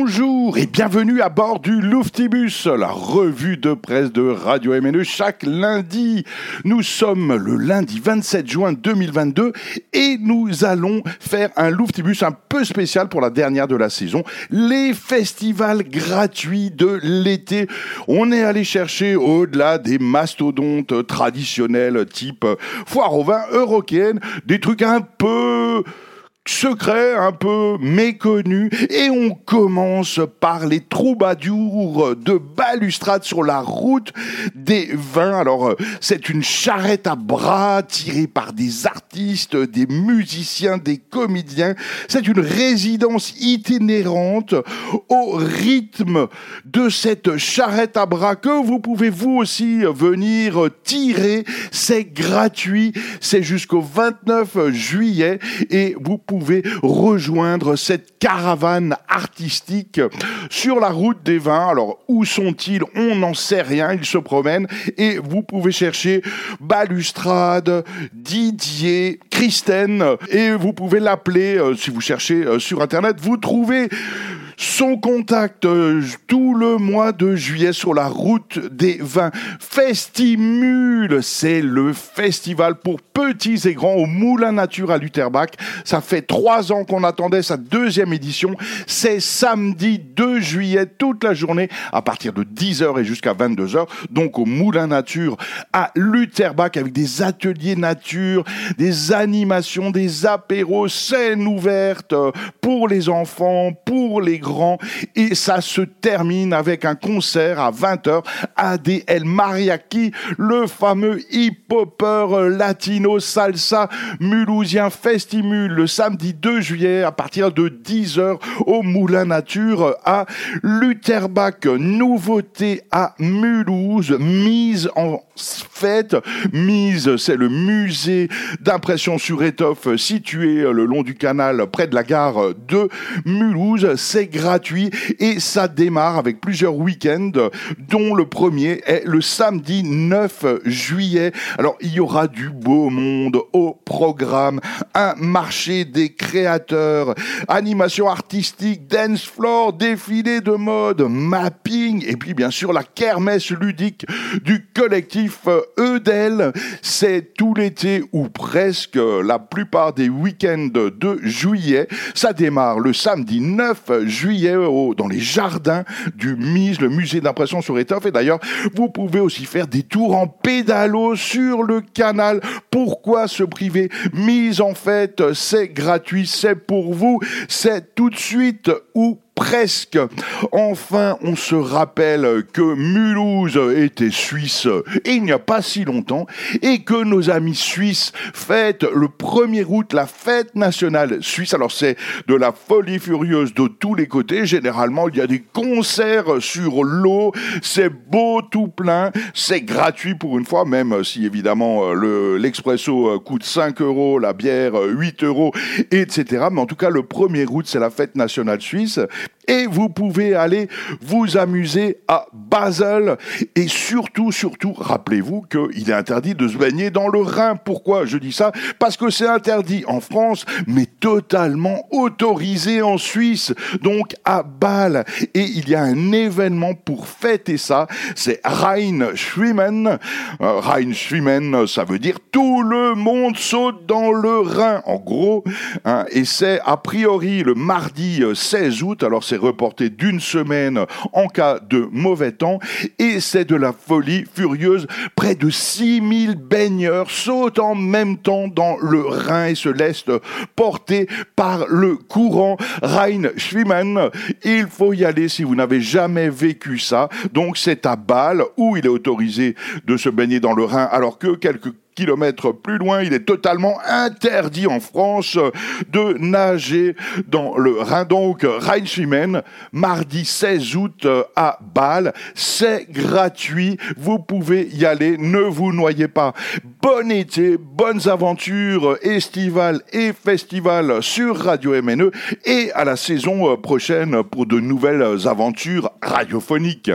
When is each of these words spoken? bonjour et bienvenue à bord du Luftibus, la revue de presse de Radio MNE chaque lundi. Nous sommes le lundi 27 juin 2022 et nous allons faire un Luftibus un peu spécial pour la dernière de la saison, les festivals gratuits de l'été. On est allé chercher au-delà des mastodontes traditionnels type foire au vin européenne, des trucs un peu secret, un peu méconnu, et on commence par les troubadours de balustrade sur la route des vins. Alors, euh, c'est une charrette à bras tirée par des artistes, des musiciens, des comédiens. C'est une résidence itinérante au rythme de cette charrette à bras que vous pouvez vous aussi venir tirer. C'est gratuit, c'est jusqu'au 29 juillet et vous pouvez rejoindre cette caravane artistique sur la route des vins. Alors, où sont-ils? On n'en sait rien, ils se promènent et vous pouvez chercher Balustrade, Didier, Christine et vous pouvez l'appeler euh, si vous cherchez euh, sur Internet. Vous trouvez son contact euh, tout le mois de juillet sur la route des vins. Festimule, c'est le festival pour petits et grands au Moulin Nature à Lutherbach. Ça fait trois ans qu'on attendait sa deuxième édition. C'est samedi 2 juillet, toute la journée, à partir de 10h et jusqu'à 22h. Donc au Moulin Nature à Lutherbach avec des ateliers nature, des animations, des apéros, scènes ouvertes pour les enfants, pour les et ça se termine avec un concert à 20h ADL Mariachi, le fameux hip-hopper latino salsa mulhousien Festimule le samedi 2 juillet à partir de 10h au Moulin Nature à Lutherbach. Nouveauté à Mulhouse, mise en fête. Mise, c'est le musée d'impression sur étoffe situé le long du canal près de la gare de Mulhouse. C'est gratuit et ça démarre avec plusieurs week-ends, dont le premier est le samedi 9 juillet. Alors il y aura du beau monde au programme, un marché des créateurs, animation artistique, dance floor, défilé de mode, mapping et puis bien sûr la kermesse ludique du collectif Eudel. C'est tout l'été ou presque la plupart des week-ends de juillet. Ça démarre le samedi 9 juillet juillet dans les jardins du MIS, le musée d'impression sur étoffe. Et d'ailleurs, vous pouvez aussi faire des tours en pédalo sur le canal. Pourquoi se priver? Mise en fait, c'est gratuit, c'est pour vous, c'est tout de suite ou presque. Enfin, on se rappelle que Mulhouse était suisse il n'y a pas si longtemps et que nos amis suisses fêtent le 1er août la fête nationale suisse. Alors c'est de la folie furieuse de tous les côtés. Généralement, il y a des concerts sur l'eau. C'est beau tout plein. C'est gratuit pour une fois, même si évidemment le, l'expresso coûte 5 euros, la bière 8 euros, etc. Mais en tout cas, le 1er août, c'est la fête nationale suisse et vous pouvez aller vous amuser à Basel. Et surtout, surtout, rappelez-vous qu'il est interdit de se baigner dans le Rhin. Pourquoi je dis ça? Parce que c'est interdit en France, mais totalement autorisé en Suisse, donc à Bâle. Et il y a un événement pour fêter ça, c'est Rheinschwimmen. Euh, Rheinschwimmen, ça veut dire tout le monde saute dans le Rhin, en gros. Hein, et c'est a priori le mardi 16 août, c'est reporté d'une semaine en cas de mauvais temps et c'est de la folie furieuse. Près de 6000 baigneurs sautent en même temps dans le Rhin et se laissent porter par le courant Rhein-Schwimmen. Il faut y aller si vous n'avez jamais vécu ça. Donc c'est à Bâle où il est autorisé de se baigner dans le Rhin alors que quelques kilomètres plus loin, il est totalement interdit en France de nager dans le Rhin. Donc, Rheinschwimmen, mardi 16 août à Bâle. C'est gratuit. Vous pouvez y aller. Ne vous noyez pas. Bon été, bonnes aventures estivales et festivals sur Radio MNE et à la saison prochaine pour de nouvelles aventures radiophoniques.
bonjour 0.00 0.58
et 0.58 0.66
bienvenue 0.66 1.20
à 1.20 1.28
bord 1.28 1.60
du 1.60 1.80
Luftibus, 1.80 2.66
la 2.66 2.88
revue 2.88 3.56
de 3.56 3.74
presse 3.74 4.10
de 4.10 4.22
Radio 4.22 4.72
MNE 4.80 5.04
chaque 5.04 5.44
lundi. 5.44 6.24
Nous 6.64 6.82
sommes 6.82 7.36
le 7.36 7.54
lundi 7.54 8.00
27 8.00 8.50
juin 8.50 8.72
2022 8.72 9.52
et 9.92 10.18
nous 10.20 10.64
allons 10.64 11.02
faire 11.20 11.50
un 11.56 11.70
Luftibus 11.70 12.24
un 12.24 12.32
peu 12.32 12.64
spécial 12.64 13.08
pour 13.08 13.20
la 13.20 13.30
dernière 13.30 13.68
de 13.68 13.76
la 13.76 13.88
saison, 13.88 14.24
les 14.50 14.94
festivals 14.94 15.84
gratuits 15.84 16.72
de 16.72 16.98
l'été. 17.02 17.68
On 18.08 18.32
est 18.32 18.42
allé 18.42 18.64
chercher 18.64 19.14
au-delà 19.14 19.78
des 19.78 19.98
mastodontes 19.98 21.06
traditionnels 21.06 22.04
type 22.06 22.46
foire 22.84 23.14
au 23.16 23.22
vin 23.22 23.42
européenne, 23.52 24.18
des 24.44 24.58
trucs 24.58 24.82
un 24.82 25.02
peu 25.02 25.84
secret, 26.46 27.14
un 27.14 27.32
peu 27.32 27.78
méconnu, 27.80 28.68
et 28.90 29.08
on 29.08 29.30
commence 29.30 30.20
par 30.40 30.66
les 30.66 30.80
troubadours 30.80 32.14
de 32.16 32.38
balustrade 32.38 33.24
sur 33.24 33.42
la 33.42 33.60
route 33.60 34.12
des 34.54 34.90
vins. 34.92 35.38
Alors, 35.38 35.68
euh, 35.68 35.76
c'est 36.00 36.28
une 36.28 36.42
charrette 36.42 37.06
à 37.06 37.16
bras 37.16 37.82
tirée 37.82 38.26
par 38.26 38.52
des 38.52 38.86
artistes, 38.86 39.56
des 39.56 39.86
musiciens, 39.86 40.76
des 40.76 40.98
comédiens. 40.98 41.74
C'est 42.08 42.26
une 42.26 42.40
résidence 42.40 43.34
itinérante 43.40 44.54
au 45.08 45.36
rythme 45.36 46.28
de 46.66 46.90
cette 46.90 47.38
charrette 47.38 47.96
à 47.96 48.04
bras 48.04 48.36
que 48.36 48.62
vous 48.64 48.80
pouvez 48.80 49.08
vous 49.08 49.36
aussi 49.38 49.78
venir 49.78 50.68
tirer. 50.82 51.44
C'est 51.70 52.04
gratuit, 52.04 52.92
c'est 53.20 53.42
jusqu'au 53.42 53.80
29 53.80 54.70
juillet 54.70 55.38
et 55.70 55.96
vous 55.98 56.18
pouvez 56.18 56.33
rejoindre 56.82 57.76
cette 57.76 58.18
caravane 58.18 58.96
artistique 59.08 60.00
sur 60.50 60.80
la 60.80 60.90
route 60.90 61.22
des 61.22 61.38
vins. 61.38 61.68
Alors, 61.68 61.98
où 62.08 62.24
sont-ils? 62.24 62.82
On 62.96 63.16
n'en 63.16 63.34
sait 63.34 63.62
rien, 63.62 63.92
ils 63.92 64.04
se 64.04 64.18
promènent 64.18 64.66
et 64.96 65.18
vous 65.18 65.42
pouvez 65.42 65.72
chercher 65.72 66.22
Balustrade, 66.60 67.84
Didier, 68.12 69.20
Christine 69.30 70.04
et 70.30 70.52
vous 70.52 70.72
pouvez 70.72 71.00
l'appeler 71.00 71.56
euh, 71.56 71.74
si 71.74 71.90
vous 71.90 72.00
cherchez 72.00 72.44
euh, 72.44 72.58
sur 72.58 72.82
Internet. 72.82 73.16
Vous 73.20 73.36
trouvez 73.36 73.88
son 74.56 74.96
contact 74.96 75.64
euh, 75.64 76.02
tout 76.26 76.54
le 76.54 76.76
mois 76.76 77.12
de 77.12 77.34
juillet 77.34 77.72
sur 77.72 77.94
la 77.94 78.08
route 78.08 78.58
des 78.58 78.98
vins. 79.00 79.30
Festimule, 79.58 81.22
c'est 81.22 81.62
le 81.62 81.92
festival 81.92 82.76
pour 82.76 83.00
petits 83.00 83.60
et 83.68 83.74
grands 83.74 83.94
au 83.94 84.06
Moulin 84.06 84.52
Nature 84.52 84.90
à 84.90 84.98
Lutherbach. 84.98 85.50
Ça 85.84 86.00
fait 86.00 86.22
trois 86.22 86.72
ans 86.72 86.84
qu'on 86.84 87.04
attendait 87.04 87.42
sa 87.42 87.56
deuxième 87.56 88.12
édition. 88.12 88.56
C'est 88.86 89.20
samedi 89.20 89.98
2 89.98 90.40
juillet, 90.40 90.86
toute 90.86 91.24
la 91.24 91.34
journée, 91.34 91.68
à 91.92 92.02
partir 92.02 92.32
de 92.32 92.44
10h 92.44 93.00
et 93.00 93.04
jusqu'à 93.04 93.34
22h. 93.34 93.86
Donc 94.10 94.38
au 94.38 94.44
Moulin 94.44 94.88
Nature 94.88 95.36
à 95.72 95.90
Lutherbach 95.94 96.76
avec 96.76 96.92
des 96.92 97.22
ateliers 97.22 97.76
nature, 97.76 98.44
des 98.78 99.12
animations, 99.12 99.90
des 99.90 100.26
apéros, 100.26 100.88
scènes 100.88 101.46
ouvertes 101.46 102.14
pour 102.60 102.88
les 102.88 103.08
enfants, 103.08 103.72
pour 103.84 104.20
les 104.20 104.38
et 105.14 105.34
ça 105.34 105.60
se 105.60 105.80
termine 105.80 106.52
avec 106.52 106.84
un 106.84 106.94
concert 106.94 107.60
à 107.60 107.70
20h 107.70 108.22
ADL 108.56 109.24
Mariachi, 109.24 110.12
le 110.38 110.66
fameux 110.66 111.20
hip-hopper 111.30 112.50
latino 112.50 113.20
salsa 113.20 113.88
mulhousien 114.20 114.90
Festimule 114.90 115.72
le 115.72 115.86
samedi 115.86 116.34
2 116.34 116.60
juillet 116.60 117.02
à 117.02 117.12
partir 117.12 117.52
de 117.52 117.68
10h 117.68 118.38
au 118.66 118.82
Moulin 118.82 119.24
Nature 119.24 119.96
à 120.04 120.26
Lutherbach. 120.62 121.64
Nouveauté 121.64 122.82
à 122.90 123.14
Mulhouse, 123.18 124.16
mise 124.18 124.90
en 124.96 125.20
fête. 125.36 126.16
Mise, 126.52 127.16
c'est 127.16 127.36
le 127.36 127.48
musée 127.48 128.28
d'impression 128.60 129.18
sur 129.18 129.42
étoffe 129.42 129.94
situé 129.96 130.62
le 130.62 130.84
long 130.84 131.02
du 131.02 131.14
canal 131.14 131.66
près 131.70 131.86
de 131.86 131.94
la 131.94 132.04
gare 132.04 132.54
de 132.68 132.88
Mulhouse. 133.24 133.94
C'est 133.96 134.26
gratuit 134.26 134.90
et 135.18 135.40
ça 135.40 135.68
démarre 135.68 136.18
avec 136.18 136.40
plusieurs 136.40 136.76
week-ends, 136.76 137.48
dont 137.90 138.14
le 138.14 138.26
premier 138.26 138.80
est 138.86 139.04
le 139.04 139.20
samedi 139.20 139.82
9 139.82 140.44
juillet. 140.64 141.32
Alors 141.58 141.76
il 141.80 141.92
y 141.92 142.00
aura 142.00 142.28
du 142.28 142.50
beau 142.50 142.90
monde 142.90 143.38
au 143.52 143.74
programme, 143.84 144.60
un 144.94 145.14
marché 145.16 145.84
des 145.84 146.14
créateurs, 146.14 147.14
animation 147.48 148.08
artistique, 148.08 148.86
dance 148.86 149.24
floor, 149.24 149.72
défilé 149.72 150.40
de 150.40 150.52
mode, 150.52 151.02
mapping 151.02 152.04
et 152.06 152.16
puis 152.16 152.34
bien 152.34 152.50
sûr 152.50 152.72
la 152.72 152.82
kermesse 152.82 153.50
ludique 153.50 154.06
du 154.44 154.66
collectif 154.74 155.23
Eudel. 155.78 156.52
C'est 156.82 157.34
tout 157.34 157.54
l'été 157.54 158.02
ou 158.12 158.28
presque 158.28 158.98
la 158.98 159.38
plupart 159.38 159.92
des 159.92 160.08
week-ends 160.08 160.68
de 160.72 161.18
juillet. 161.22 161.88
Ça 162.14 162.32
démarre 162.32 162.78
le 162.78 162.92
samedi 162.92 163.40
9 163.40 164.06
juillet 164.06 164.24
juillet 164.24 164.54
dans 164.96 165.08
les 165.08 165.20
jardins 165.20 165.84
du 166.14 166.34
MIS, 166.36 166.78
le 166.80 166.88
musée 166.88 167.20
d'impression 167.20 167.60
sur 167.60 167.78
étoffe. 167.78 168.06
Et 168.06 168.10
d'ailleurs, 168.10 168.38
vous 168.74 168.88
pouvez 168.88 169.20
aussi 169.20 169.44
faire 169.44 169.66
des 169.66 169.82
tours 169.82 170.16
en 170.16 170.26
pédalo 170.26 171.14
sur 171.14 171.62
le 171.62 171.80
canal. 171.80 172.40
Pourquoi 172.70 173.28
se 173.28 173.42
priver? 173.42 173.90
Mise 174.12 174.60
en 174.60 174.74
fait, 174.74 175.34
c'est 175.34 175.68
gratuit, 175.68 176.26
c'est 176.26 176.54
pour 176.54 176.94
vous, 176.94 177.20
c'est 177.48 177.94
tout 177.94 178.08
de 178.08 178.16
suite 178.16 178.70
ou 178.94 179.20
presque. 179.34 179.98
Enfin, 180.52 181.16
on 181.22 181.36
se 181.36 181.54
rappelle 181.54 182.44
que 182.52 182.74
Mulhouse 182.74 183.58
était 183.76 184.10
suisse 184.10 184.68
il 185.04 185.22
n'y 185.22 185.32
a 185.32 185.38
pas 185.38 185.62
si 185.62 185.84
longtemps 185.84 186.26
et 186.62 186.82
que 186.82 187.04
nos 187.04 187.30
amis 187.30 187.54
suisses 187.54 188.12
fêtent 188.32 188.84
le 188.84 189.06
1er 189.06 189.64
août 189.66 189.92
la 189.92 190.06
fête 190.06 190.54
nationale 190.54 191.22
suisse. 191.22 191.54
Alors 191.54 191.72
c'est 191.72 191.96
de 192.26 192.34
la 192.34 192.52
folie 192.52 192.98
furieuse 192.98 193.54
de 193.54 193.66
tous 193.66 193.94
les 193.94 194.06
côtés. 194.06 194.46
Généralement, 194.46 195.08
il 195.08 195.16
y 195.16 195.20
a 195.20 195.26
des 195.26 195.40
concerts 195.40 196.40
sur 196.40 196.84
l'eau. 196.84 197.32
C'est 197.62 197.88
beau 197.88 198.42
tout 198.42 198.68
plein. 198.68 199.10
C'est 199.34 199.62
gratuit 199.62 200.14
pour 200.14 200.38
une 200.38 200.44
fois, 200.44 200.64
même 200.64 201.04
si 201.04 201.24
évidemment 201.24 201.92
le, 201.92 202.36
l'expresso 202.36 203.18
coûte 203.20 203.44
5 203.44 203.80
euros, 203.80 204.18
la 204.18 204.32
bière 204.32 204.74
8 204.74 205.24
euros, 205.24 205.52
etc. 205.90 206.46
Mais 206.50 206.60
en 206.60 206.66
tout 206.66 206.76
cas, 206.76 206.90
le 206.90 207.02
1er 207.02 207.46
août, 207.48 207.66
c'est 207.68 207.78
la 207.78 207.90
fête 207.90 208.16
nationale 208.16 208.60
suisse 208.60 209.00
et 209.46 209.66
vous 209.66 209.88
pouvez 209.88 210.34
aller 210.34 210.68
vous 211.00 211.36
amuser 211.36 211.98
à 212.08 212.26
Basel. 212.32 213.16
Et 213.54 213.68
surtout, 213.68 214.32
surtout, 214.32 214.72
rappelez-vous 214.72 215.42
qu'il 215.42 215.90
est 215.90 215.94
interdit 215.94 216.34
de 216.34 216.48
se 216.48 216.56
baigner 216.56 216.90
dans 216.90 217.08
le 217.08 217.20
Rhin. 217.20 217.56
Pourquoi 217.56 218.06
je 218.06 218.18
dis 218.18 218.32
ça? 218.32 218.52
Parce 218.78 218.96
que 218.96 219.10
c'est 219.10 219.26
interdit 219.26 219.84
en 219.86 220.00
France, 220.00 220.44
mais 220.66 220.86
totalement 220.86 221.86
autorisé 221.90 222.82
en 222.82 222.98
Suisse, 222.98 223.52
donc 223.82 224.14
à 224.24 224.42
Bâle. 224.42 225.04
Et 225.34 225.42
il 225.42 225.68
y 225.68 225.74
a 225.74 225.82
un 225.82 226.12
événement 226.12 226.74
pour 226.74 227.06
fêter 227.06 227.58
ça, 227.58 227.86
c'est 228.14 228.40
Rheinschwimmen. 228.44 229.98
Euh, 230.40 230.60
Rheinschwimmen, 230.60 231.66
ça 231.66 231.84
veut 231.84 231.98
dire 231.98 232.18
tout 232.32 232.62
le 232.62 232.94
monde 232.94 233.36
saute 233.36 233.86
dans 233.86 234.12
le 234.12 234.40
Rhin, 234.40 234.82
en 234.86 234.96
gros. 234.96 235.44
Hein, 235.84 236.06
et 236.10 236.24
c'est 236.24 236.60
a 236.64 236.76
priori 236.76 237.42
le 237.42 237.54
mardi 237.54 238.22
16 238.34 238.82
août, 238.82 239.02
c'est 239.22 239.36
reporté 239.36 239.90
d'une 239.90 240.20
semaine 240.20 240.86
en 241.12 241.28
cas 241.28 241.58
de 241.60 241.88
mauvais 241.92 242.32
temps 242.32 242.58
et 242.98 243.20
c'est 243.20 243.44
de 243.44 243.56
la 243.56 243.72
folie 243.72 244.24
furieuse. 244.32 244.86
Près 245.14 245.34
de 245.34 245.50
6000 245.50 246.36
baigneurs 246.36 247.10
sautent 247.10 247.58
en 247.58 247.74
même 247.74 248.16
temps 248.16 248.48
dans 248.48 248.76
le 248.80 249.02
Rhin 249.02 249.46
et 249.46 249.54
se 249.54 249.68
laissent 249.68 250.04
porter 250.56 251.06
par 251.36 251.66
le 251.68 251.96
courant 251.96 252.56
Rhein-Schwimmen. 252.82 254.10
Il 254.44 254.66
faut 254.66 254.92
y 254.92 255.04
aller 255.04 255.28
si 255.28 255.44
vous 255.44 255.54
n'avez 255.54 255.80
jamais 255.80 256.28
vécu 256.28 256.78
ça. 256.78 257.08
Donc 257.32 257.58
c'est 257.58 257.86
à 257.86 257.96
Bâle 257.96 258.42
où 258.56 258.76
il 258.76 258.86
est 258.86 258.88
autorisé 258.88 259.54
de 259.84 259.96
se 259.96 260.08
baigner 260.08 260.40
dans 260.40 260.54
le 260.54 260.64
Rhin 260.64 260.88
alors 260.90 261.18
que 261.18 261.34
quelques 261.36 261.72
kilomètres 261.94 262.52
plus 262.52 262.78
loin, 262.78 263.02
il 263.02 263.12
est 263.12 263.24
totalement 263.24 263.78
interdit 263.86 264.66
en 264.66 264.80
France 264.80 265.38
de 265.90 266.16
nager 266.18 266.96
dans 267.28 267.56
le 267.56 267.80
Rhin. 267.80 268.04
Donc, 268.04 268.44
Rheinschwimmen, 268.44 269.42
mardi 269.72 270.24
16 270.24 270.76
août 270.76 271.06
à 271.36 271.58
Bâle. 271.74 272.12
C'est 272.34 272.90
gratuit. 272.90 273.78
Vous 273.96 274.18
pouvez 274.18 274.68
y 274.72 274.84
aller. 274.84 275.16
Ne 275.18 275.40
vous 275.40 275.72
noyez 275.72 276.08
pas. 276.08 276.34
Bon 276.82 277.10
été, 277.10 277.56
bonnes 277.56 278.08
aventures 278.08 278.98
estivales 279.02 279.80
et 279.92 280.12
festivals 280.12 281.02
sur 281.02 281.38
Radio 281.38 281.80
MNE 281.82 282.10
et 282.44 282.70
à 282.72 282.84
la 282.84 282.96
saison 282.96 283.56
prochaine 283.56 284.22
pour 284.22 284.46
de 284.46 284.60
nouvelles 284.60 285.26
aventures 285.26 285.90
radiophoniques. 286.02 286.90